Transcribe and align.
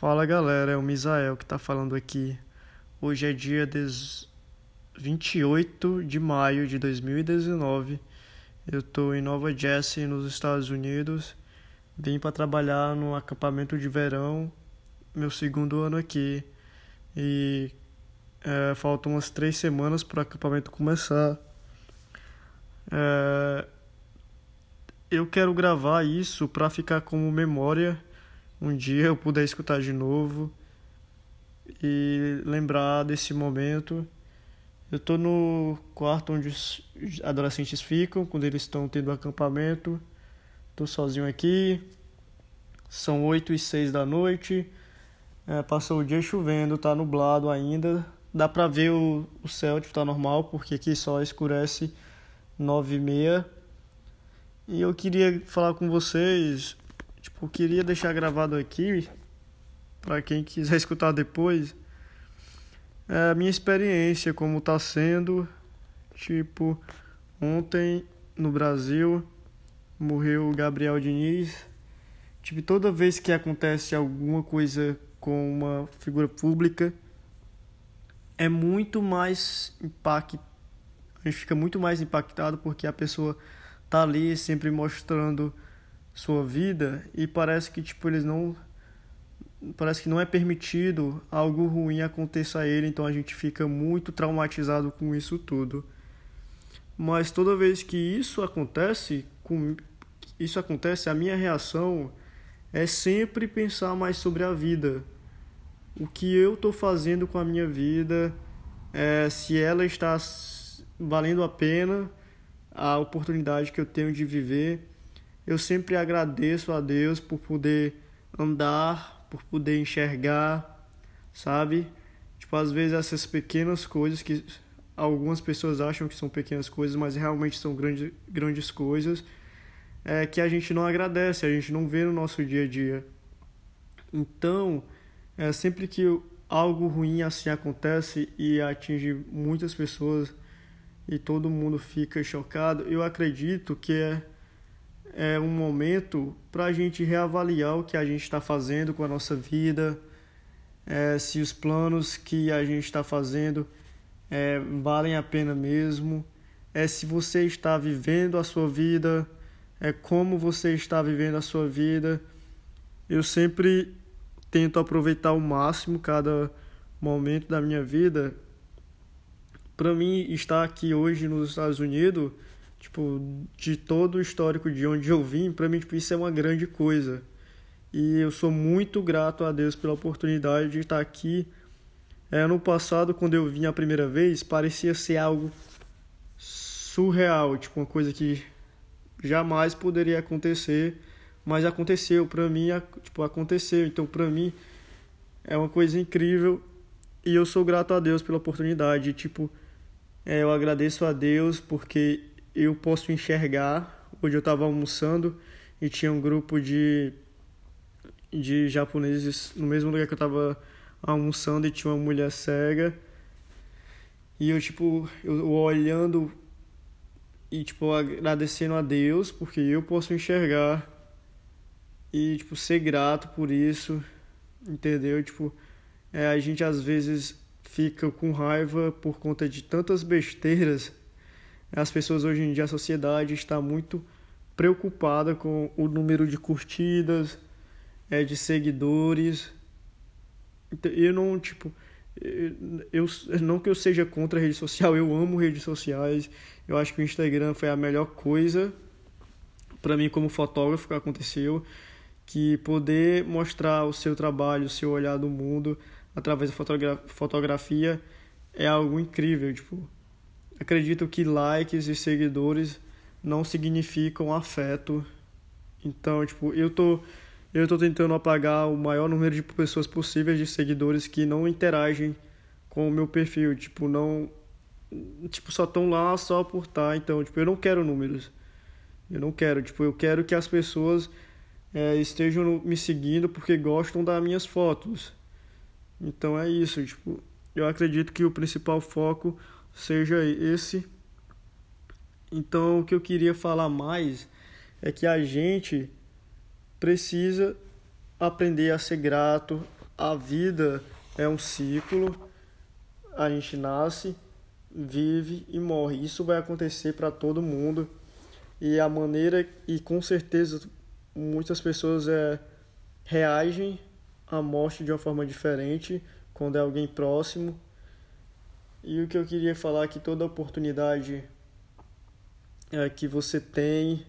Fala 0.00 0.24
galera, 0.24 0.72
é 0.72 0.76
o 0.78 0.82
Misael 0.82 1.36
que 1.36 1.44
tá 1.44 1.58
falando 1.58 1.94
aqui. 1.94 2.34
Hoje 3.02 3.26
é 3.26 3.34
dia 3.34 3.68
28 4.96 6.02
de 6.04 6.18
maio 6.18 6.66
de 6.66 6.78
2019. 6.78 8.00
Eu 8.66 8.82
tô 8.82 9.12
em 9.12 9.20
Nova 9.20 9.52
Jersey, 9.54 10.06
nos 10.06 10.24
Estados 10.24 10.70
Unidos. 10.70 11.36
Vim 11.98 12.18
para 12.18 12.32
trabalhar 12.32 12.96
no 12.96 13.14
acampamento 13.14 13.76
de 13.76 13.90
verão, 13.90 14.50
meu 15.14 15.30
segundo 15.30 15.82
ano 15.82 15.98
aqui. 15.98 16.42
E 17.14 17.70
é, 18.42 18.74
faltam 18.74 19.12
umas 19.12 19.28
três 19.28 19.58
semanas 19.58 20.02
para 20.02 20.20
o 20.20 20.22
acampamento 20.22 20.70
começar. 20.70 21.36
É, 22.90 23.66
eu 25.10 25.26
quero 25.26 25.52
gravar 25.52 26.06
isso 26.06 26.48
para 26.48 26.70
ficar 26.70 27.02
como 27.02 27.30
memória 27.30 28.02
um 28.60 28.76
dia 28.76 29.06
eu 29.06 29.16
puder 29.16 29.42
escutar 29.44 29.80
de 29.80 29.92
novo 29.92 30.52
e 31.82 32.42
lembrar 32.44 33.04
desse 33.04 33.32
momento. 33.32 34.06
Eu 34.90 34.96
estou 34.96 35.16
no 35.16 35.78
quarto 35.94 36.32
onde 36.32 36.48
os 36.48 36.82
adolescentes 37.22 37.80
ficam 37.80 38.26
quando 38.26 38.44
eles 38.44 38.62
estão 38.62 38.88
tendo 38.88 39.10
acampamento. 39.10 40.00
Estou 40.70 40.86
sozinho 40.86 41.26
aqui. 41.26 41.80
São 42.88 43.24
oito 43.24 43.52
e 43.52 43.58
seis 43.58 43.92
da 43.92 44.04
noite. 44.04 44.68
É, 45.46 45.62
passou 45.62 46.00
o 46.00 46.04
dia 46.04 46.20
chovendo, 46.20 46.76
tá 46.76 46.94
nublado 46.94 47.48
ainda. 47.48 48.04
Dá 48.34 48.48
pra 48.48 48.66
ver 48.66 48.90
o, 48.90 49.26
o 49.42 49.48
céu, 49.48 49.80
tipo, 49.80 49.94
tá 49.94 50.04
normal, 50.04 50.44
porque 50.44 50.74
aqui 50.74 50.94
só 50.94 51.22
escurece 51.22 51.94
nove 52.58 52.96
e 52.96 53.00
meia. 53.00 53.46
E 54.68 54.80
eu 54.80 54.94
queria 54.94 55.40
falar 55.46 55.74
com 55.74 55.88
vocês 55.88 56.76
Tipo, 57.40 57.48
queria 57.48 57.82
deixar 57.82 58.12
gravado 58.12 58.54
aqui 58.54 59.08
para 60.02 60.20
quem 60.20 60.44
quiser 60.44 60.76
escutar 60.76 61.10
depois 61.10 61.74
é 63.08 63.30
a 63.30 63.34
minha 63.34 63.48
experiência 63.48 64.34
como 64.34 64.60
tá 64.60 64.78
sendo, 64.78 65.48
tipo, 66.14 66.78
ontem 67.40 68.04
no 68.36 68.52
Brasil 68.52 69.26
morreu 69.98 70.50
o 70.50 70.54
Gabriel 70.54 71.00
Diniz. 71.00 71.64
Tipo, 72.42 72.60
toda 72.60 72.92
vez 72.92 73.18
que 73.18 73.32
acontece 73.32 73.94
alguma 73.94 74.42
coisa 74.42 75.00
com 75.18 75.50
uma 75.50 75.88
figura 75.98 76.28
pública, 76.28 76.92
é 78.36 78.50
muito 78.50 79.00
mais 79.00 79.74
impacto. 79.82 80.38
A 81.24 81.28
gente 81.28 81.38
fica 81.38 81.54
muito 81.54 81.80
mais 81.80 82.02
impactado 82.02 82.58
porque 82.58 82.86
a 82.86 82.92
pessoa 82.92 83.36
tá 83.88 84.02
ali 84.02 84.36
sempre 84.36 84.70
mostrando 84.70 85.52
sua 86.14 86.44
vida 86.44 87.04
e 87.14 87.26
parece 87.26 87.70
que 87.70 87.82
tipo 87.82 88.08
eles 88.08 88.24
não 88.24 88.56
parece 89.76 90.02
que 90.02 90.08
não 90.08 90.20
é 90.20 90.24
permitido 90.24 91.22
algo 91.30 91.66
ruim 91.66 92.00
aconteça 92.00 92.60
a 92.60 92.66
ele, 92.66 92.86
então 92.86 93.04
a 93.04 93.12
gente 93.12 93.34
fica 93.34 93.68
muito 93.68 94.10
traumatizado 94.10 94.90
com 94.90 95.14
isso 95.14 95.38
tudo. 95.38 95.84
Mas 96.96 97.30
toda 97.30 97.56
vez 97.56 97.82
que 97.82 97.96
isso 97.96 98.42
acontece, 98.42 99.26
com 99.42 99.76
isso 100.38 100.58
acontece, 100.58 101.10
a 101.10 101.14
minha 101.14 101.36
reação 101.36 102.10
é 102.72 102.86
sempre 102.86 103.46
pensar 103.46 103.94
mais 103.94 104.16
sobre 104.16 104.42
a 104.42 104.52
vida. 104.52 105.02
O 105.98 106.06
que 106.06 106.34
eu 106.34 106.54
estou 106.54 106.72
fazendo 106.72 107.26
com 107.26 107.38
a 107.38 107.44
minha 107.44 107.66
vida, 107.66 108.32
é, 108.92 109.28
se 109.28 109.58
ela 109.58 109.84
está 109.84 110.16
valendo 110.98 111.42
a 111.42 111.48
pena 111.48 112.10
a 112.70 112.98
oportunidade 112.98 113.72
que 113.72 113.80
eu 113.80 113.86
tenho 113.86 114.12
de 114.12 114.24
viver 114.24 114.89
eu 115.52 115.58
sempre 115.58 115.96
agradeço 115.96 116.72
a 116.72 116.80
Deus 116.80 117.18
por 117.18 117.38
poder 117.38 117.94
andar, 118.38 119.26
por 119.30 119.42
poder 119.44 119.78
enxergar, 119.78 120.86
sabe? 121.32 121.86
Tipo, 122.38 122.56
às 122.56 122.72
vezes 122.72 122.92
essas 122.92 123.26
pequenas 123.26 123.86
coisas 123.86 124.22
que 124.22 124.44
algumas 124.96 125.40
pessoas 125.40 125.80
acham 125.80 126.08
que 126.08 126.14
são 126.14 126.28
pequenas 126.28 126.68
coisas, 126.68 126.96
mas 126.96 127.16
realmente 127.16 127.58
são 127.58 127.74
grandes, 127.74 128.12
grandes 128.28 128.70
coisas, 128.70 129.24
é, 130.04 130.26
que 130.26 130.40
a 130.40 130.48
gente 130.48 130.72
não 130.72 130.86
agradece, 130.86 131.46
a 131.46 131.50
gente 131.50 131.72
não 131.72 131.88
vê 131.88 132.04
no 132.04 132.12
nosso 132.12 132.44
dia 132.44 132.64
a 132.64 132.68
dia. 132.68 133.04
Então, 134.12 134.82
é, 135.36 135.52
sempre 135.52 135.88
que 135.88 136.04
algo 136.48 136.86
ruim 136.86 137.22
assim 137.22 137.48
acontece 137.48 138.28
e 138.36 138.60
atinge 138.60 139.14
muitas 139.30 139.74
pessoas 139.74 140.34
e 141.08 141.18
todo 141.18 141.48
mundo 141.48 141.78
fica 141.78 142.22
chocado, 142.22 142.84
eu 142.84 143.02
acredito 143.02 143.74
que 143.74 143.92
é 143.92 144.22
é 145.14 145.38
um 145.38 145.48
momento 145.48 146.36
para 146.50 146.66
a 146.66 146.72
gente 146.72 147.04
reavaliar 147.04 147.78
o 147.78 147.84
que 147.84 147.96
a 147.96 148.04
gente 148.04 148.22
está 148.22 148.40
fazendo 148.40 148.92
com 148.94 149.04
a 149.04 149.08
nossa 149.08 149.34
vida, 149.34 149.98
é, 150.86 151.18
se 151.18 151.40
os 151.40 151.52
planos 151.52 152.16
que 152.16 152.50
a 152.50 152.64
gente 152.64 152.84
está 152.84 153.04
fazendo 153.04 153.66
é, 154.30 154.58
valem 154.82 155.16
a 155.16 155.22
pena 155.22 155.54
mesmo, 155.54 156.24
é 156.72 156.86
se 156.86 157.06
você 157.06 157.44
está 157.44 157.76
vivendo 157.78 158.38
a 158.38 158.44
sua 158.44 158.68
vida, 158.68 159.26
é 159.80 159.92
como 159.92 160.38
você 160.38 160.74
está 160.74 161.02
vivendo 161.02 161.36
a 161.36 161.40
sua 161.40 161.68
vida. 161.68 162.20
Eu 163.08 163.22
sempre 163.22 163.94
tento 164.50 164.78
aproveitar 164.78 165.30
ao 165.30 165.40
máximo 165.40 165.98
cada 165.98 166.50
momento 167.00 167.48
da 167.48 167.60
minha 167.60 167.82
vida. 167.82 168.34
Para 169.76 169.94
mim, 169.94 170.26
estar 170.32 170.62
aqui 170.62 170.92
hoje 170.92 171.26
nos 171.26 171.50
Estados 171.50 171.80
Unidos 171.80 172.32
tipo, 172.80 173.46
de 173.56 173.76
todo 173.76 174.16
o 174.16 174.20
histórico 174.20 174.70
de 174.70 174.86
onde 174.86 175.08
eu 175.10 175.22
vim, 175.22 175.52
para 175.52 175.68
mim, 175.68 175.78
tipo, 175.78 175.94
isso 175.94 176.12
é 176.12 176.16
uma 176.16 176.30
grande 176.30 176.66
coisa. 176.66 177.22
E 177.92 178.18
eu 178.18 178.30
sou 178.30 178.50
muito 178.50 179.02
grato 179.02 179.44
a 179.44 179.52
Deus 179.52 179.76
pela 179.76 179.92
oportunidade 179.92 180.70
de 180.70 180.80
estar 180.80 180.98
aqui. 180.98 181.46
É, 182.30 182.40
ano 182.40 182.58
passado, 182.58 183.12
quando 183.12 183.34
eu 183.34 183.48
vim 183.48 183.66
a 183.66 183.72
primeira 183.72 184.08
vez, 184.08 184.42
parecia 184.42 184.94
ser 184.94 185.18
algo 185.18 185.50
surreal, 186.38 187.58
tipo, 187.58 187.78
uma 187.78 187.86
coisa 187.86 188.12
que 188.12 188.42
jamais 189.22 189.74
poderia 189.74 190.18
acontecer, 190.18 190.96
mas 191.44 191.64
aconteceu 191.64 192.26
para 192.26 192.48
mim, 192.48 192.68
tipo, 193.02 193.22
aconteceu. 193.22 193.86
Então, 193.86 194.06
para 194.06 194.26
mim 194.30 194.52
é 195.44 195.56
uma 195.56 195.68
coisa 195.68 195.98
incrível 195.98 196.62
e 197.24 197.34
eu 197.34 197.44
sou 197.44 197.64
grato 197.64 197.92
a 197.92 198.00
Deus 198.00 198.22
pela 198.22 198.38
oportunidade, 198.38 199.12
tipo, 199.12 199.50
é, 200.24 200.42
eu 200.42 200.50
agradeço 200.50 201.04
a 201.04 201.12
Deus 201.12 201.60
porque 201.60 202.29
eu 202.54 202.74
posso 202.74 203.12
enxergar. 203.12 204.08
Hoje 204.20 204.36
eu 204.36 204.40
estava 204.40 204.64
almoçando 204.64 205.40
e 205.80 205.88
tinha 205.88 206.12
um 206.12 206.20
grupo 206.20 206.60
de, 206.60 207.12
de 208.32 208.68
japoneses 208.68 209.52
no 209.56 209.66
mesmo 209.66 209.90
lugar 209.90 210.06
que 210.06 210.12
eu 210.12 210.16
estava 210.16 210.60
almoçando 211.02 211.66
e 211.66 211.70
tinha 211.70 211.92
uma 211.92 212.02
mulher 212.02 212.30
cega. 212.30 212.94
E 214.38 214.50
eu, 214.50 214.60
tipo, 214.60 215.08
eu 215.22 215.50
olhando 215.50 216.32
e, 217.50 217.64
tipo, 217.64 217.92
agradecendo 217.92 218.74
a 218.74 218.82
Deus 218.82 219.30
porque 219.30 219.60
eu 219.60 219.82
posso 219.82 220.14
enxergar 220.14 220.88
e, 222.12 222.36
tipo, 222.38 222.56
ser 222.56 222.80
grato 222.80 223.28
por 223.28 223.50
isso, 223.50 224.02
entendeu? 224.66 225.22
Tipo, 225.22 225.54
é, 226.12 226.26
a 226.26 226.38
gente 226.38 226.64
às 226.64 226.82
vezes 226.82 227.38
fica 227.62 228.10
com 228.10 228.32
raiva 228.32 228.90
por 228.90 229.18
conta 229.18 229.48
de 229.48 229.62
tantas 229.62 230.02
besteiras 230.02 230.92
as 231.72 231.90
pessoas 231.90 232.24
hoje 232.24 232.42
em 232.42 232.52
dia, 232.52 232.64
a 232.64 232.68
sociedade 232.68 233.34
está 233.34 233.60
muito 233.60 234.04
preocupada 234.56 235.34
com 235.34 235.70
o 235.76 235.88
número 235.88 236.26
de 236.26 236.36
curtidas, 236.36 237.38
é, 238.10 238.24
de 238.24 238.36
seguidores. 238.36 239.52
Eu 240.82 241.12
não, 241.12 241.38
tipo, 241.38 241.72
eu, 242.92 243.06
não 243.40 243.58
que 243.58 243.68
eu 243.68 243.74
seja 243.74 244.04
contra 244.04 244.38
a 244.38 244.42
rede 244.42 244.54
social, 244.54 244.96
eu 244.96 245.14
amo 245.14 245.36
redes 245.36 245.62
sociais. 245.62 246.28
Eu 246.66 246.76
acho 246.76 246.92
que 246.94 247.00
o 247.00 247.04
Instagram 247.04 247.54
foi 247.54 247.68
a 247.68 247.76
melhor 247.76 248.06
coisa 248.06 248.72
para 249.80 249.96
mim 249.96 250.08
como 250.08 250.28
fotógrafo 250.28 250.86
que 250.86 250.94
aconteceu, 250.94 251.64
que 252.26 252.58
poder 252.58 253.24
mostrar 253.24 253.84
o 253.84 253.92
seu 253.92 254.14
trabalho, 254.14 254.66
o 254.66 254.68
seu 254.68 254.90
olhar 254.90 255.16
do 255.16 255.28
mundo 255.28 255.78
através 256.14 256.50
da 256.50 256.96
fotografia 257.06 258.00
é 258.52 258.66
algo 258.66 259.00
incrível, 259.00 259.52
tipo, 259.54 259.88
acredito 260.60 261.08
que 261.08 261.24
likes 261.24 261.88
e 261.88 261.96
seguidores 261.96 262.78
não 263.24 263.42
significam 263.42 264.32
afeto. 264.32 265.04
Então, 265.84 266.24
tipo, 266.26 266.52
eu 266.52 266.70
tô 266.70 267.00
eu 267.52 267.66
tô 267.66 267.76
tentando 267.76 268.14
apagar 268.14 268.68
o 268.68 268.76
maior 268.76 269.08
número 269.08 269.34
de 269.34 269.42
pessoas 269.42 269.86
possíveis 269.86 270.38
de 270.38 270.46
seguidores 270.46 271.08
que 271.08 271.26
não 271.26 271.48
interagem 271.48 272.14
com 272.68 272.86
o 272.86 272.90
meu 272.90 273.08
perfil, 273.08 273.56
tipo, 273.56 273.88
não 273.88 274.30
tipo 275.28 275.50
só 275.52 275.64
estão 275.64 275.90
lá 275.90 276.16
só 276.16 276.44
por. 276.44 276.66
Tá. 276.66 276.96
Então, 276.96 277.22
tipo, 277.24 277.38
eu 277.40 277.46
não 277.46 277.56
quero 277.56 277.84
números. 277.84 278.30
Eu 279.10 279.20
não 279.20 279.32
quero, 279.32 279.62
tipo, 279.62 279.82
eu 279.82 279.92
quero 279.92 280.24
que 280.24 280.34
as 280.34 280.46
pessoas 280.46 281.10
é, 281.74 281.96
estejam 281.96 282.60
me 282.64 282.76
seguindo 282.76 283.28
porque 283.28 283.56
gostam 283.56 284.04
das 284.04 284.22
minhas 284.22 284.46
fotos. 284.46 285.12
Então 286.00 286.38
é 286.38 286.48
isso, 286.48 286.84
tipo, 286.84 287.22
eu 287.54 287.66
acredito 287.66 288.12
que 288.12 288.24
o 288.24 288.30
principal 288.30 288.80
foco 288.80 289.36
seja 289.74 290.24
esse. 290.24 290.86
Então, 292.30 292.80
o 292.80 292.84
que 292.84 292.94
eu 292.94 293.00
queria 293.00 293.34
falar 293.34 293.68
mais 293.68 294.28
é 294.80 294.92
que 294.92 295.06
a 295.06 295.22
gente 295.24 295.90
precisa 296.78 297.56
aprender 298.18 298.70
a 298.70 298.78
ser 298.78 298.96
grato 298.96 299.64
a 300.00 300.14
vida 300.14 300.82
é 301.18 301.28
um 301.28 301.36
ciclo, 301.36 302.30
a 303.14 303.28
gente 303.28 303.54
nasce, 303.54 304.16
vive 304.74 305.44
e 305.46 305.60
morre. 305.60 306.02
Isso 306.02 306.24
vai 306.24 306.38
acontecer 306.38 306.94
para 306.94 307.10
todo 307.10 307.42
mundo. 307.42 307.86
E 308.58 308.80
a 308.80 308.88
maneira, 308.88 309.46
e 309.68 309.78
com 309.78 310.00
certeza 310.00 310.62
muitas 311.14 311.60
pessoas 311.60 312.08
é, 312.08 312.38
reagem 313.04 313.78
à 314.26 314.40
morte 314.40 314.84
de 314.84 314.90
uma 314.90 314.96
forma 314.96 315.26
diferente 315.26 316.02
quando 316.32 316.56
é 316.56 316.60
alguém 316.60 316.88
próximo. 316.88 317.60
E 318.82 319.02
o 319.02 319.06
que 319.06 319.18
eu 319.18 319.26
queria 319.26 319.54
falar 319.54 319.84
é 319.84 319.88
que 319.88 319.98
toda 319.98 320.24
oportunidade 320.24 321.24
é, 322.72 322.88
que 322.88 323.06
você 323.06 323.40
tem, 323.40 324.06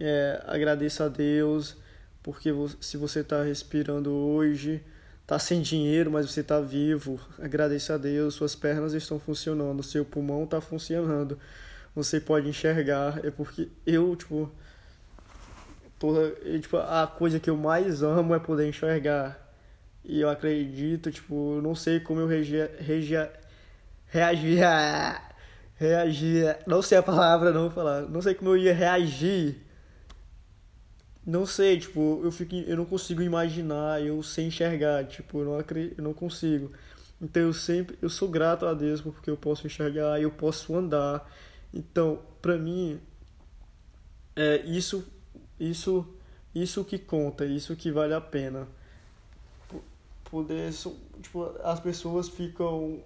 é, 0.00 0.42
agradeça 0.46 1.04
a 1.04 1.08
Deus, 1.08 1.76
porque 2.22 2.50
se 2.80 2.96
você 2.96 3.20
está 3.20 3.42
respirando 3.42 4.12
hoje, 4.12 4.82
está 5.22 5.38
sem 5.38 5.60
dinheiro, 5.60 6.10
mas 6.10 6.30
você 6.30 6.40
está 6.40 6.60
vivo, 6.60 7.20
agradeça 7.38 7.94
a 7.94 7.98
Deus, 7.98 8.34
suas 8.34 8.54
pernas 8.54 8.94
estão 8.94 9.18
funcionando, 9.18 9.82
seu 9.82 10.04
pulmão 10.04 10.44
está 10.44 10.60
funcionando, 10.60 11.38
você 11.94 12.20
pode 12.20 12.48
enxergar, 12.48 13.24
é 13.24 13.30
porque 13.30 13.68
eu, 13.84 14.14
tipo, 14.16 14.50
toda, 15.98 16.30
tipo, 16.60 16.76
a 16.76 17.06
coisa 17.06 17.40
que 17.40 17.50
eu 17.50 17.56
mais 17.56 18.02
amo 18.02 18.34
é 18.34 18.38
poder 18.38 18.68
enxergar. 18.68 19.42
E 20.04 20.20
eu 20.20 20.30
acredito, 20.30 21.10
tipo, 21.10 21.60
não 21.60 21.74
sei 21.74 21.98
como 21.98 22.20
eu 22.20 22.28
regia, 22.28 22.70
regia, 22.78 23.32
reagia, 24.08 25.20
reagia, 25.76 26.58
não 26.66 26.82
sei 26.82 26.98
a 26.98 27.02
palavra, 27.02 27.52
não 27.52 27.62
vou 27.62 27.70
falar, 27.70 28.02
não 28.02 28.22
sei 28.22 28.34
como 28.34 28.50
eu 28.50 28.56
ia 28.56 28.74
reagir. 28.74 29.64
Não 31.24 31.44
sei, 31.44 31.78
tipo, 31.78 32.20
eu 32.22 32.30
fico, 32.30 32.54
eu 32.54 32.76
não 32.76 32.84
consigo 32.84 33.20
imaginar 33.20 34.00
eu 34.00 34.22
sem 34.22 34.46
enxergar, 34.46 35.04
tipo, 35.06 35.40
eu 35.40 35.44
não 35.44 35.58
acredito, 35.58 35.98
eu 35.98 36.04
não 36.04 36.14
consigo. 36.14 36.70
Então 37.20 37.42
eu 37.42 37.52
sempre, 37.52 37.98
eu 38.00 38.08
sou 38.08 38.28
grato 38.28 38.64
a 38.64 38.74
Deus 38.74 39.00
porque 39.00 39.28
eu 39.28 39.36
posso 39.36 39.66
enxergar, 39.66 40.20
eu 40.20 40.30
posso 40.30 40.76
andar. 40.76 41.28
Então, 41.74 42.20
para 42.40 42.56
mim, 42.56 43.00
é 44.36 44.58
isso, 44.66 45.04
isso, 45.58 46.06
isso 46.54 46.84
que 46.84 46.98
conta, 46.98 47.44
isso 47.44 47.74
que 47.74 47.90
vale 47.90 48.14
a 48.14 48.20
pena. 48.20 48.68
Poder, 50.30 50.70
tipo, 51.22 51.44
as 51.64 51.80
pessoas 51.80 52.28
ficam 52.28 53.02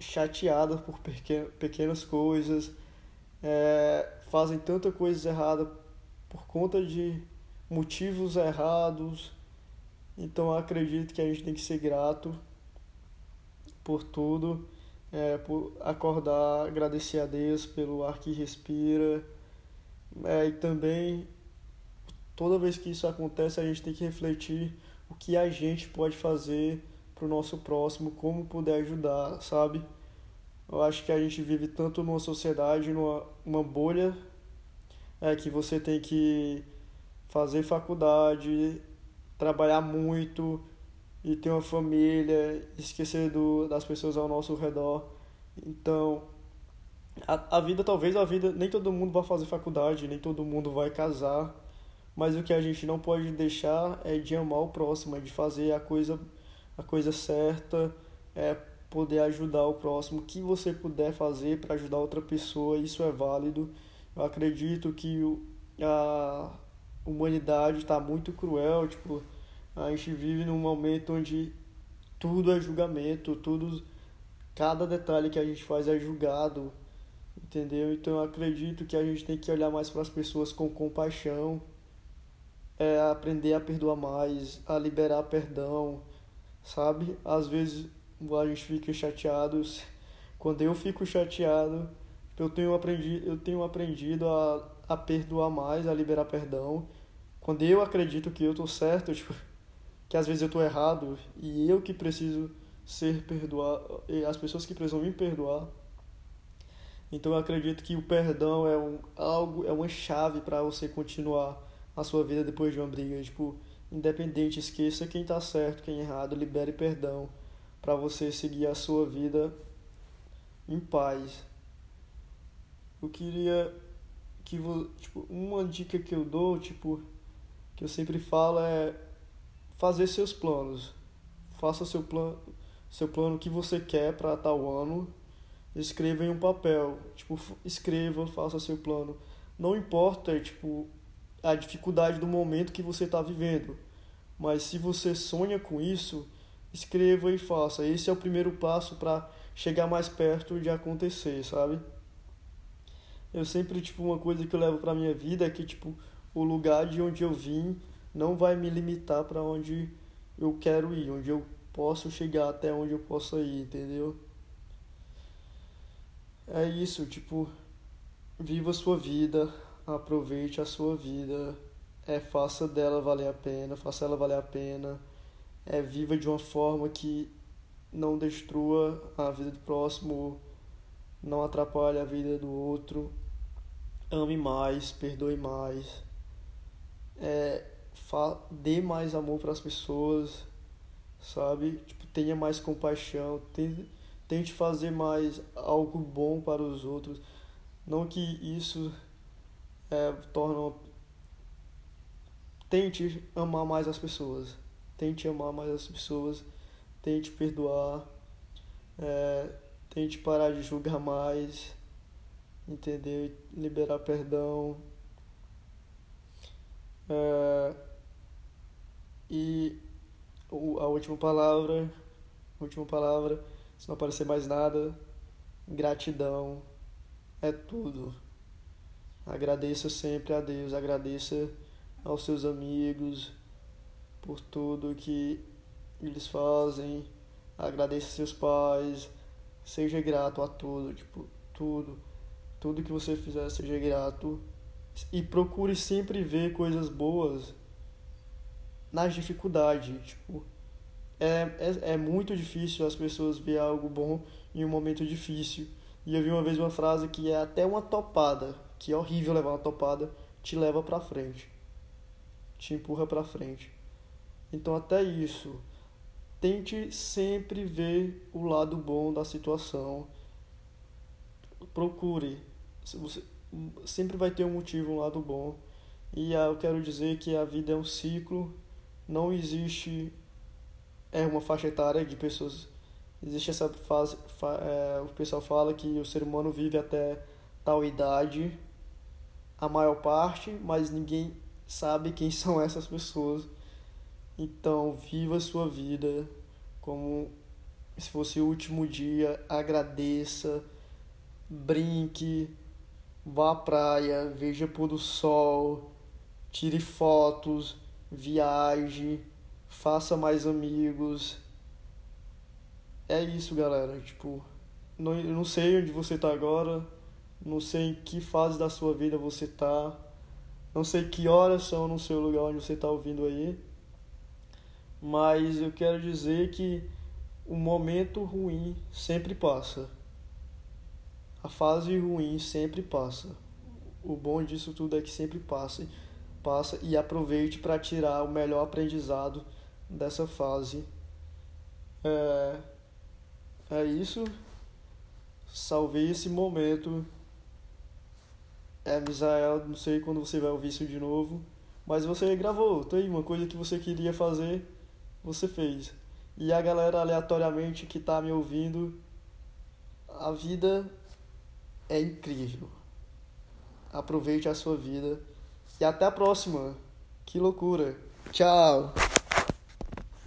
chateadas 0.00 0.80
por 0.80 0.98
pequenas 1.58 2.04
coisas, 2.04 2.70
é, 3.42 4.08
fazem 4.30 4.58
tanta 4.58 4.92
coisa 4.92 5.28
errada 5.28 5.70
por 6.28 6.46
conta 6.46 6.84
de 6.84 7.20
motivos 7.68 8.36
errados. 8.36 9.32
Então 10.16 10.52
acredito 10.52 11.14
que 11.14 11.20
a 11.20 11.26
gente 11.26 11.44
tem 11.44 11.54
que 11.54 11.60
ser 11.60 11.78
grato 11.78 12.34
por 13.82 14.02
tudo, 14.02 14.68
é, 15.12 15.38
por 15.38 15.76
acordar, 15.80 16.66
agradecer 16.66 17.20
a 17.20 17.26
Deus 17.26 17.64
pelo 17.64 18.04
ar 18.04 18.18
que 18.18 18.32
respira. 18.32 19.24
É, 20.24 20.46
e 20.46 20.52
também, 20.52 21.26
toda 22.34 22.58
vez 22.58 22.76
que 22.76 22.90
isso 22.90 23.06
acontece, 23.06 23.60
a 23.60 23.64
gente 23.64 23.82
tem 23.82 23.94
que 23.94 24.04
refletir 24.04 24.74
o 25.08 25.14
que 25.14 25.36
a 25.36 25.48
gente 25.48 25.88
pode 25.88 26.16
fazer 26.16 26.84
para 27.18 27.26
o 27.26 27.28
nosso 27.28 27.58
próximo, 27.58 28.12
como 28.12 28.44
puder 28.46 28.82
ajudar, 28.82 29.42
sabe? 29.42 29.82
Eu 30.70 30.82
acho 30.82 31.04
que 31.04 31.10
a 31.10 31.18
gente 31.18 31.42
vive 31.42 31.66
tanto 31.66 32.02
numa 32.02 32.20
sociedade, 32.20 32.92
numa 32.92 33.24
uma 33.44 33.62
bolha, 33.62 34.16
é 35.20 35.34
que 35.34 35.50
você 35.50 35.80
tem 35.80 36.00
que 36.00 36.62
fazer 37.28 37.62
faculdade, 37.62 38.80
trabalhar 39.36 39.80
muito 39.80 40.60
e 41.24 41.34
ter 41.34 41.50
uma 41.50 41.62
família, 41.62 42.66
esquecer 42.78 43.30
do, 43.30 43.66
das 43.66 43.84
pessoas 43.84 44.16
ao 44.16 44.28
nosso 44.28 44.54
redor. 44.54 45.08
Então, 45.66 46.22
a, 47.26 47.56
a 47.56 47.60
vida, 47.60 47.82
talvez 47.82 48.14
a 48.14 48.24
vida, 48.24 48.52
nem 48.52 48.70
todo 48.70 48.92
mundo 48.92 49.12
vai 49.12 49.24
fazer 49.24 49.46
faculdade, 49.46 50.06
nem 50.06 50.18
todo 50.18 50.44
mundo 50.44 50.70
vai 50.70 50.90
casar, 50.90 51.54
mas 52.14 52.36
o 52.36 52.42
que 52.42 52.52
a 52.52 52.60
gente 52.60 52.86
não 52.86 52.98
pode 52.98 53.30
deixar 53.32 54.00
é 54.04 54.18
de 54.18 54.36
amar 54.36 54.60
o 54.60 54.68
próximo, 54.68 55.16
é 55.16 55.20
de 55.20 55.30
fazer 55.30 55.72
a 55.72 55.80
coisa, 55.80 56.18
a 56.78 56.82
coisa 56.82 57.12
certa, 57.12 57.94
é 58.34 58.56
poder 58.88 59.18
ajudar 59.20 59.66
o 59.66 59.74
próximo, 59.74 60.20
o 60.20 60.24
que 60.24 60.40
você 60.40 60.72
puder 60.72 61.12
fazer 61.12 61.60
para 61.60 61.74
ajudar 61.74 61.98
outra 61.98 62.22
pessoa, 62.22 62.78
isso 62.78 63.02
é 63.02 63.10
válido. 63.10 63.70
Eu 64.16 64.24
acredito 64.24 64.92
que 64.92 65.20
a 65.82 66.50
humanidade 67.04 67.78
está 67.78 68.00
muito 68.00 68.32
cruel, 68.32 68.88
tipo, 68.88 69.22
a 69.76 69.90
gente 69.90 70.12
vive 70.12 70.44
num 70.44 70.58
momento 70.58 71.12
onde 71.12 71.52
tudo 72.18 72.52
é 72.52 72.60
julgamento, 72.60 73.36
tudo 73.36 73.82
cada 74.54 74.86
detalhe 74.86 75.30
que 75.30 75.38
a 75.38 75.44
gente 75.44 75.62
faz 75.62 75.86
é 75.86 75.98
julgado, 75.98 76.72
entendeu? 77.36 77.92
Então 77.92 78.14
eu 78.14 78.24
acredito 78.24 78.84
que 78.86 78.96
a 78.96 79.04
gente 79.04 79.24
tem 79.24 79.38
que 79.38 79.50
olhar 79.50 79.70
mais 79.70 79.88
para 79.90 80.02
as 80.02 80.08
pessoas 80.08 80.52
com 80.52 80.68
compaixão, 80.68 81.62
é 82.78 83.00
aprender 83.00 83.54
a 83.54 83.60
perdoar 83.60 83.96
mais, 83.96 84.60
a 84.66 84.78
liberar 84.78 85.22
perdão, 85.24 86.02
sabe? 86.68 87.16
Às 87.24 87.46
vezes 87.46 87.86
a 88.20 88.46
gente 88.46 88.64
fica 88.64 88.92
chateado, 88.92 89.62
quando 90.38 90.60
eu 90.60 90.74
fico 90.74 91.06
chateado, 91.06 91.88
eu 92.36 92.50
tenho 92.50 92.74
aprendido, 92.74 93.26
eu 93.26 93.36
tenho 93.38 93.62
aprendido 93.62 94.28
a, 94.28 94.68
a 94.88 94.96
perdoar 94.96 95.50
mais, 95.50 95.86
a 95.86 95.94
liberar 95.94 96.26
perdão. 96.26 96.86
Quando 97.40 97.62
eu 97.62 97.80
acredito 97.80 98.30
que 98.30 98.44
eu 98.44 98.54
tô 98.54 98.66
certo, 98.66 99.12
tipo, 99.14 99.34
que 100.08 100.16
às 100.16 100.26
vezes 100.26 100.42
eu 100.42 100.48
tô 100.48 100.60
errado 100.60 101.18
e 101.36 101.68
eu 101.68 101.80
que 101.80 101.94
preciso 101.94 102.50
ser 102.84 103.22
perdoado, 103.24 104.02
as 104.28 104.36
pessoas 104.36 104.66
que 104.66 104.74
precisam 104.74 105.00
me 105.00 105.12
perdoar. 105.12 105.66
Então 107.10 107.32
eu 107.32 107.38
acredito 107.38 107.82
que 107.82 107.96
o 107.96 108.02
perdão 108.02 108.66
é 108.66 108.76
um 108.76 108.98
algo, 109.16 109.66
é 109.66 109.72
uma 109.72 109.88
chave 109.88 110.42
para 110.42 110.62
você 110.62 110.86
continuar 110.86 111.66
a 111.96 112.04
sua 112.04 112.22
vida 112.22 112.44
depois 112.44 112.74
de 112.74 112.78
uma 112.78 112.86
briga, 112.86 113.20
tipo, 113.22 113.56
independente, 113.90 114.58
esqueça 114.58 115.06
quem 115.06 115.24
tá 115.24 115.40
certo, 115.40 115.82
quem 115.82 116.00
errado, 116.00 116.34
libere 116.34 116.72
perdão 116.72 117.28
para 117.80 117.94
você 117.94 118.30
seguir 118.30 118.66
a 118.66 118.74
sua 118.74 119.06
vida 119.06 119.52
em 120.68 120.78
paz 120.78 121.48
eu 123.00 123.08
queria 123.08 123.72
que 124.44 124.58
tipo, 125.00 125.26
uma 125.30 125.64
dica 125.64 125.98
que 125.98 126.14
eu 126.14 126.24
dou, 126.24 126.58
tipo, 126.58 127.00
que 127.76 127.84
eu 127.84 127.88
sempre 127.88 128.18
falo 128.18 128.58
é 128.60 128.94
fazer 129.76 130.06
seus 130.06 130.32
planos. 130.32 130.94
Faça 131.60 131.84
seu 131.84 132.02
plano, 132.02 132.38
seu 132.90 133.08
plano 133.08 133.38
que 133.38 133.48
você 133.48 133.78
quer 133.78 134.16
para 134.16 134.36
tal 134.36 134.68
ano. 134.80 135.12
Escreva 135.76 136.24
em 136.24 136.30
um 136.30 136.38
papel, 136.38 136.98
tipo, 137.14 137.38
escreva, 137.64 138.26
faça 138.26 138.58
seu 138.58 138.76
plano. 138.76 139.16
Não 139.56 139.76
importa, 139.76 140.38
tipo, 140.40 140.88
a 141.42 141.54
dificuldade 141.54 142.18
do 142.18 142.26
momento 142.26 142.72
que 142.72 142.82
você 142.82 143.04
está 143.04 143.22
vivendo, 143.22 143.76
mas 144.38 144.62
se 144.62 144.78
você 144.78 145.14
sonha 145.14 145.58
com 145.58 145.80
isso, 145.80 146.26
escreva 146.72 147.32
e 147.32 147.38
faça. 147.38 147.86
Esse 147.86 148.10
é 148.10 148.12
o 148.12 148.16
primeiro 148.16 148.52
passo 148.52 148.96
para 148.96 149.28
chegar 149.54 149.86
mais 149.86 150.08
perto 150.08 150.60
de 150.60 150.70
acontecer, 150.70 151.44
sabe? 151.44 151.80
eu 153.32 153.44
sempre, 153.44 153.80
tipo, 153.80 154.02
uma 154.02 154.18
coisa 154.18 154.46
que 154.46 154.54
eu 154.54 154.60
levo 154.60 154.78
pra 154.78 154.94
minha 154.94 155.14
vida 155.14 155.44
é 155.44 155.50
que, 155.50 155.64
tipo, 155.64 155.94
o 156.34 156.42
lugar 156.42 156.86
de 156.86 157.00
onde 157.00 157.22
eu 157.22 157.32
vim 157.32 157.76
não 158.14 158.36
vai 158.36 158.56
me 158.56 158.70
limitar 158.70 159.24
para 159.24 159.42
onde 159.42 159.88
eu 160.38 160.56
quero 160.60 160.94
ir, 160.94 161.10
onde 161.10 161.28
eu 161.28 161.44
posso 161.72 162.10
chegar 162.10 162.48
até 162.48 162.72
onde 162.72 162.92
eu 162.92 162.98
possa 162.98 163.36
ir, 163.40 163.62
entendeu? 163.62 164.16
É 166.46 166.66
isso, 166.66 167.04
tipo, 167.06 167.48
viva 168.38 168.70
a 168.70 168.74
sua 168.74 168.96
vida, 168.96 169.52
aproveite 169.86 170.60
a 170.60 170.64
sua 170.64 170.96
vida, 170.96 171.54
é 172.08 172.18
faça 172.18 172.66
dela 172.66 173.02
valer 173.02 173.28
a 173.28 173.34
pena, 173.34 173.76
faça 173.76 174.06
ela 174.06 174.16
valer 174.16 174.38
a 174.38 174.42
pena, 174.42 174.98
é 175.66 175.82
viva 175.82 176.16
de 176.16 176.26
uma 176.26 176.38
forma 176.38 176.88
que 176.88 177.30
não 177.92 178.16
destrua 178.16 179.12
a 179.16 179.30
vida 179.30 179.50
do 179.50 179.58
próximo, 179.58 180.40
não 181.22 181.44
atrapalhe 181.44 181.98
a 181.98 182.04
vida 182.04 182.38
do 182.38 182.50
outro, 182.50 183.12
ame 184.10 184.38
mais, 184.38 184.90
perdoe 184.90 185.36
mais, 185.36 186.02
é, 187.20 187.62
dê 188.50 188.80
mais 188.80 189.14
amor 189.14 189.38
para 189.38 189.52
as 189.52 189.60
pessoas, 189.60 190.46
sabe? 191.20 191.72
Tipo, 191.86 192.06
tenha 192.06 192.34
mais 192.34 192.58
compaixão, 192.58 193.42
tente, 193.52 193.90
tente 194.26 194.52
fazer 194.54 194.90
mais 194.90 195.42
algo 195.54 195.98
bom 195.98 196.40
para 196.40 196.62
os 196.62 196.86
outros. 196.86 197.20
Não 197.86 198.06
que 198.06 198.20
isso 198.56 198.92
é, 199.90 200.12
torna. 200.32 200.87
Tente 202.68 203.22
amar 203.34 203.64
mais 203.64 203.88
as 203.88 203.98
pessoas. 203.98 204.56
Tente 204.96 205.26
amar 205.26 205.52
mais 205.52 205.70
as 205.70 205.86
pessoas. 205.86 206.44
Tente 207.02 207.30
perdoar. 207.30 208.06
É, 208.98 209.50
tente 209.88 210.18
parar 210.18 210.52
de 210.52 210.62
julgar 210.62 210.98
mais 210.98 211.76
entender, 212.68 213.48
liberar 213.52 213.98
perdão. 214.00 214.76
É, 217.08 217.74
e 219.30 219.80
a 220.50 220.86
última 220.86 221.16
palavra, 221.16 221.90
última 222.60 222.84
palavra, 222.84 223.42
se 223.78 223.88
não 223.88 223.94
aparecer 223.94 224.26
mais 224.26 224.46
nada, 224.46 224.94
gratidão 225.66 226.62
é 227.40 227.50
tudo. 227.50 228.14
Agradeça 229.26 229.88
sempre 229.88 230.32
a 230.34 230.40
Deus, 230.40 230.72
agradeça 230.72 231.50
aos 232.04 232.24
seus 232.24 232.44
amigos 232.44 233.32
por 234.20 234.40
tudo 234.40 234.94
que 234.94 235.40
eles 236.00 236.26
fazem, 236.26 237.04
agradeça 237.56 238.08
seus 238.08 238.32
pais, 238.32 239.08
seja 239.64 240.00
grato 240.00 240.42
a 240.42 240.48
tudo, 240.48 240.94
tipo, 240.94 241.26
tudo, 241.52 241.98
tudo 242.60 242.82
que 242.82 242.92
você 242.92 243.16
fizer, 243.16 243.48
seja 243.50 243.78
grato 243.78 244.40
e 245.12 245.22
procure 245.22 245.76
sempre 245.76 246.22
ver 246.22 246.52
coisas 246.52 246.88
boas 246.88 247.54
nas 248.92 249.14
dificuldades, 249.14 250.06
tipo, 250.06 250.44
é, 251.20 251.50
é, 251.58 251.92
é 251.92 251.96
muito 251.96 252.36
difícil 252.36 252.86
as 252.86 252.94
pessoas 252.94 253.38
ver 253.38 253.58
algo 253.58 253.88
bom 253.88 254.22
em 254.54 254.64
um 254.64 254.68
momento 254.68 255.04
difícil. 255.04 255.66
E 256.06 256.16
eu 256.16 256.22
vi 256.22 256.30
uma 256.30 256.42
vez 256.42 256.58
uma 256.58 256.70
frase 256.70 257.08
que 257.08 257.30
é 257.30 257.36
até 257.36 257.66
uma 257.66 257.82
topada, 257.82 258.54
que 258.78 258.92
é 258.92 258.96
horrível 258.96 259.34
levar 259.34 259.50
uma 259.50 259.58
topada, 259.58 260.10
te 260.42 260.56
leva 260.56 260.82
para 260.82 261.00
frente. 261.00 261.48
Te 262.58 262.74
empurra 262.74 263.06
para 263.06 263.24
frente. 263.24 263.72
Então 264.52 264.74
até 264.74 265.02
isso, 265.02 265.60
tente 266.40 266.90
sempre 266.92 267.64
ver 267.64 268.28
o 268.32 268.44
lado 268.44 268.76
bom 268.76 269.12
da 269.12 269.24
situação. 269.24 270.06
Procure. 271.72 272.42
Você 272.84 273.22
sempre 273.84 274.16
vai 274.16 274.30
ter 274.30 274.44
um 274.44 274.50
motivo, 274.50 274.92
um 274.92 274.98
lado 274.98 275.20
bom. 275.20 275.56
E 276.12 276.32
eu 276.32 276.56
quero 276.56 276.82
dizer 276.82 277.18
que 277.18 277.36
a 277.36 277.44
vida 277.44 277.72
é 277.72 277.76
um 277.76 277.84
ciclo, 277.84 278.54
não 279.06 279.32
existe 279.32 280.12
é 281.12 281.26
uma 281.26 281.40
faixa 281.40 281.68
etária 281.68 282.04
de 282.04 282.16
pessoas. 282.16 282.68
Existe 283.22 283.50
essa 283.50 283.68
fase, 283.68 284.16
fa, 284.38 284.54
é, 284.62 285.00
o 285.00 285.08
pessoal 285.08 285.42
fala 285.42 285.74
que 285.74 285.86
o 285.98 286.04
ser 286.04 286.22
humano 286.22 286.52
vive 286.52 286.78
até 286.78 287.20
tal 287.64 287.84
idade, 287.84 288.56
a 289.58 289.68
maior 289.68 289.96
parte, 289.96 290.50
mas 290.62 290.90
ninguém 290.90 291.36
sabe 291.68 292.10
quem 292.10 292.30
são 292.30 292.58
essas 292.60 292.88
pessoas. 292.88 293.46
Então, 294.36 294.96
viva 294.96 295.36
a 295.36 295.40
sua 295.40 295.68
vida 295.68 296.26
como 296.80 297.30
se 297.96 298.10
fosse 298.10 298.40
o 298.40 298.46
último 298.46 298.86
dia, 298.86 299.40
agradeça, 299.48 300.64
brinque, 301.48 302.48
vá 303.24 303.52
à 303.52 303.54
praia, 303.54 304.30
veja 304.30 304.66
pôr 304.66 304.88
do 304.88 304.98
sol, 304.98 305.92
tire 306.50 306.80
fotos, 306.80 307.76
viaje 308.10 309.20
faça 309.68 310.16
mais 310.16 310.46
amigos. 310.46 311.38
É 313.08 313.22
isso, 313.22 313.54
galera. 313.54 314.00
Tipo, 314.00 314.44
não, 314.98 315.14
não 315.22 315.44
sei 315.44 315.78
onde 315.78 315.92
você 315.92 316.18
tá 316.18 316.32
agora, 316.32 316.84
não 317.44 317.60
sei 317.60 317.90
em 317.90 317.94
que 317.94 318.20
fase 318.20 318.58
da 318.58 318.68
sua 318.68 318.94
vida 318.94 319.16
você 319.16 319.46
tá, 319.46 319.96
não 320.74 320.84
sei 320.84 321.08
que 321.08 321.28
horas 321.28 321.64
são 321.64 321.88
no 321.88 321.98
seu 321.98 322.20
lugar 322.20 322.42
onde 322.42 322.62
você 322.62 322.76
tá 322.76 322.88
ouvindo 322.88 323.24
aí, 323.24 323.58
mas 325.00 325.60
eu 325.60 325.72
quero 325.72 326.00
dizer 326.00 326.50
que 326.50 326.82
o 327.46 327.56
momento 327.56 328.22
ruim 328.24 328.76
sempre 328.92 329.34
passa. 329.34 329.88
A 331.42 331.48
fase 331.48 331.98
ruim 331.98 332.38
sempre 332.38 332.82
passa. 332.82 333.28
O 334.04 334.16
bom 334.16 334.42
disso 334.42 334.72
tudo 334.72 334.96
é 334.96 335.00
que 335.00 335.10
sempre 335.10 335.38
passa, 335.38 335.86
passa 336.42 336.78
e 336.82 336.96
aproveite 336.96 337.58
para 337.58 337.78
tirar 337.78 338.22
o 338.22 338.30
melhor 338.30 338.62
aprendizado 338.62 339.44
dessa 339.88 340.26
fase. 340.26 340.84
É, 342.04 342.56
é 343.70 343.84
isso. 343.84 344.24
Salvei 345.46 346.10
esse 346.10 346.28
momento. 346.28 347.04
É, 348.88 348.98
Misael, 349.00 349.66
não 349.66 349.76
sei 349.76 350.00
quando 350.00 350.18
você 350.18 350.40
vai 350.40 350.50
ouvir 350.50 350.68
isso 350.68 350.86
de 350.86 350.98
novo. 350.98 351.42
Mas 351.86 352.06
você 352.06 352.34
gravou, 352.34 352.82
tá 352.82 352.96
aí, 352.96 353.06
uma 353.06 353.22
coisa 353.22 353.46
que 353.46 353.54
você 353.54 353.78
queria 353.78 354.14
fazer, 354.14 354.66
você 355.22 355.46
fez. 355.46 355.92
E 356.38 356.50
a 356.50 356.62
galera 356.62 356.98
aleatoriamente 356.98 357.84
que 357.84 358.00
tá 358.00 358.22
me 358.22 358.32
ouvindo, 358.32 358.98
a 360.08 360.30
vida 360.32 360.90
é 361.86 362.00
incrível. 362.00 362.66
Aproveite 363.92 364.48
a 364.48 364.54
sua 364.54 364.74
vida. 364.74 365.20
E 365.78 365.84
até 365.84 366.06
a 366.06 366.10
próxima. 366.10 366.74
Que 367.26 367.38
loucura. 367.38 367.94
Tchau. 368.32 368.94